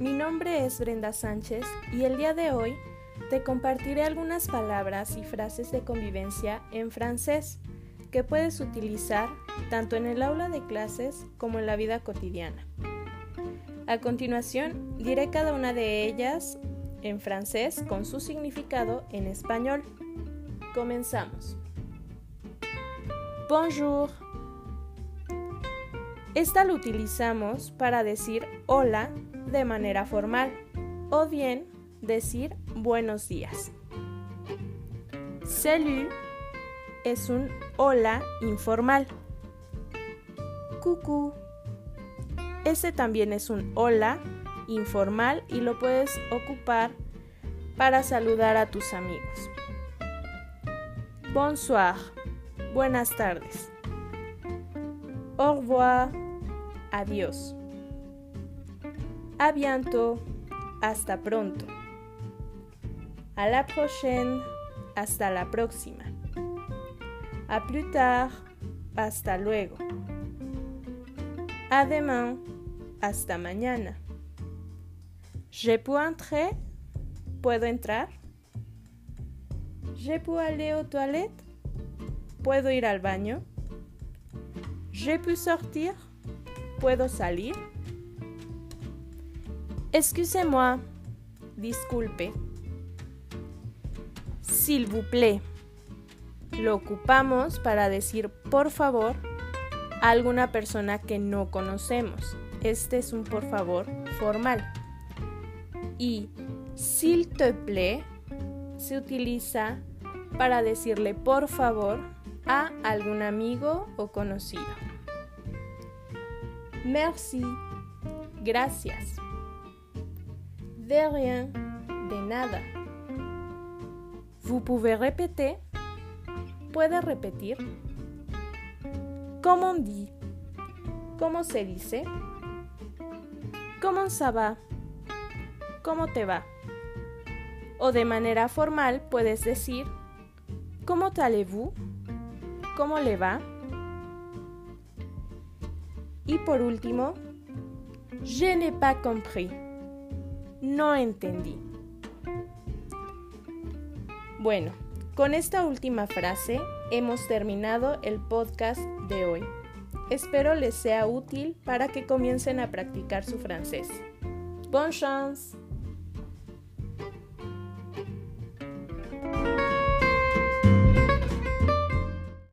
nombre 0.00 0.64
es 0.64 0.80
Brenda 0.80 1.12
Sánchez 1.12 1.62
y 1.92 2.04
el 2.04 2.16
día 2.16 2.32
de 2.32 2.52
hoy 2.52 2.74
te 3.28 3.42
compartiré 3.42 4.02
algunas 4.02 4.48
palabras 4.48 5.16
y 5.18 5.24
frases 5.24 5.70
de 5.70 5.80
convivencia 5.80 6.62
en 6.72 6.90
francés 6.90 7.58
que 8.10 8.24
puedes 8.24 8.60
utilizar 8.60 9.28
tanto 9.68 9.96
en 9.96 10.06
el 10.06 10.22
aula 10.22 10.48
de 10.48 10.64
clases 10.66 11.26
como 11.36 11.58
en 11.58 11.66
la 11.66 11.76
vida 11.76 12.00
cotidiana. 12.00 12.66
A 13.86 13.98
continuación, 13.98 14.96
diré 14.96 15.28
cada 15.28 15.52
una 15.52 15.74
de 15.74 16.04
ellas 16.04 16.58
en 17.02 17.20
francés 17.20 17.84
con 17.86 18.06
su 18.06 18.20
significado 18.20 19.04
en 19.10 19.26
español. 19.26 19.82
Comenzamos. 20.74 21.58
Bonjour. 23.50 24.25
Esta 26.36 26.64
lo 26.64 26.74
utilizamos 26.74 27.70
para 27.70 28.04
decir 28.04 28.46
hola 28.66 29.08
de 29.46 29.64
manera 29.64 30.04
formal 30.04 30.52
o 31.08 31.26
bien 31.26 31.66
decir 32.02 32.54
buenos 32.74 33.26
días. 33.26 33.72
Salut 35.46 36.10
es 37.04 37.30
un 37.30 37.48
hola 37.78 38.22
informal. 38.42 39.06
Cucú. 40.82 41.32
Ese 42.66 42.92
también 42.92 43.32
es 43.32 43.48
un 43.48 43.72
hola 43.74 44.18
informal 44.68 45.42
y 45.48 45.62
lo 45.62 45.78
puedes 45.78 46.20
ocupar 46.30 46.90
para 47.78 48.02
saludar 48.02 48.58
a 48.58 48.66
tus 48.66 48.92
amigos. 48.92 49.50
Bonsoir. 51.32 51.94
Buenas 52.74 53.08
tardes. 53.16 53.72
Au 55.38 55.62
revoir. 55.62 56.25
Adiós. 56.92 57.54
A 59.38 59.52
bientôt. 59.52 60.18
Hasta 60.82 61.16
pronto. 61.16 61.66
A 63.36 63.48
la 63.48 63.64
prochaine. 63.64 64.42
Hasta 64.94 65.30
la 65.30 65.50
próxima. 65.50 66.04
A 67.48 67.60
plus 67.66 67.90
tard. 67.92 68.30
Hasta 68.96 69.36
luego. 69.36 69.76
A 71.70 71.84
demain. 71.84 72.38
Hasta 73.00 73.36
mañana. 73.38 73.96
Je 75.50 75.78
peux 75.78 75.96
entrer? 75.96 76.50
¿Puedo 77.42 77.66
entrar? 77.66 78.08
Je 79.96 80.18
peux 80.18 80.38
aller 80.38 80.74
aux 80.74 80.84
toilettes? 80.84 81.44
¿Puedo 82.42 82.70
ir 82.70 82.86
al 82.86 83.00
baño? 83.00 83.42
Je 84.92 85.18
peux 85.18 85.36
sortir? 85.36 85.94
¿Puedo 86.80 87.08
salir? 87.08 87.54
Excusez-moi. 89.92 90.78
Disculpe. 91.56 92.32
S'il 94.42 94.86
vous 94.86 95.04
plaît. 95.10 95.40
Lo 96.52 96.74
ocupamos 96.74 97.58
para 97.58 97.88
decir 97.88 98.28
por 98.28 98.70
favor 98.70 99.16
a 100.00 100.10
alguna 100.10 100.52
persona 100.52 100.98
que 101.00 101.18
no 101.18 101.50
conocemos. 101.50 102.36
Este 102.62 102.98
es 102.98 103.12
un 103.12 103.24
por 103.24 103.48
favor 103.48 103.86
formal 104.18 104.64
y 105.98 106.28
s'il 106.74 107.28
te 107.28 107.52
plaît 107.52 108.04
se 108.76 108.98
utiliza 108.98 109.78
para 110.38 110.62
decirle 110.62 111.14
por 111.14 111.48
favor 111.48 112.00
a 112.46 112.70
algún 112.82 113.22
amigo 113.22 113.86
o 113.96 114.08
conocido. 114.08 114.95
Merci, 116.86 117.42
gracias. 118.44 119.16
De 120.78 121.08
rien, 121.12 121.52
de 122.08 122.20
nada. 122.28 122.60
Vous 124.42 124.60
pouvez 124.60 124.94
répéter? 124.94 125.58
¿Puede 126.72 127.00
repetir? 127.00 127.58
Comment 129.42 129.74
dit? 129.74 130.08
¿Cómo 131.18 131.42
se 131.42 131.64
dice? 131.64 132.04
Comment 133.80 134.08
ça 134.08 134.30
va? 134.30 134.56
¿cómo 135.86 136.08
te 136.08 136.24
va? 136.24 136.44
O 137.78 137.92
de 137.92 138.04
manera 138.04 138.48
formal 138.48 139.02
puedes 139.08 139.44
decir, 139.44 139.86
¿cómo 140.84 141.12
allez-vous? 141.16 141.72
¿Cómo 142.76 142.98
le 142.98 143.16
va? 143.16 143.38
Y 146.26 146.38
por 146.38 146.60
último, 146.60 147.14
je 148.24 148.56
n'ai 148.56 148.72
pas 148.72 148.96
compris. 148.96 149.50
No 150.60 150.94
entendí. 150.94 151.58
Bueno, 154.40 154.72
con 155.14 155.34
esta 155.34 155.64
última 155.64 156.06
frase 156.06 156.60
hemos 156.90 157.26
terminado 157.28 157.98
el 158.02 158.20
podcast 158.20 158.80
de 159.08 159.24
hoy. 159.24 159.44
Espero 160.10 160.54
les 160.54 160.74
sea 160.74 161.06
útil 161.06 161.56
para 161.64 161.88
que 161.88 162.06
comiencen 162.06 162.60
a 162.60 162.70
practicar 162.70 163.24
su 163.24 163.38
francés. 163.38 163.88
Bonne 164.70 164.90
chance 164.90 165.56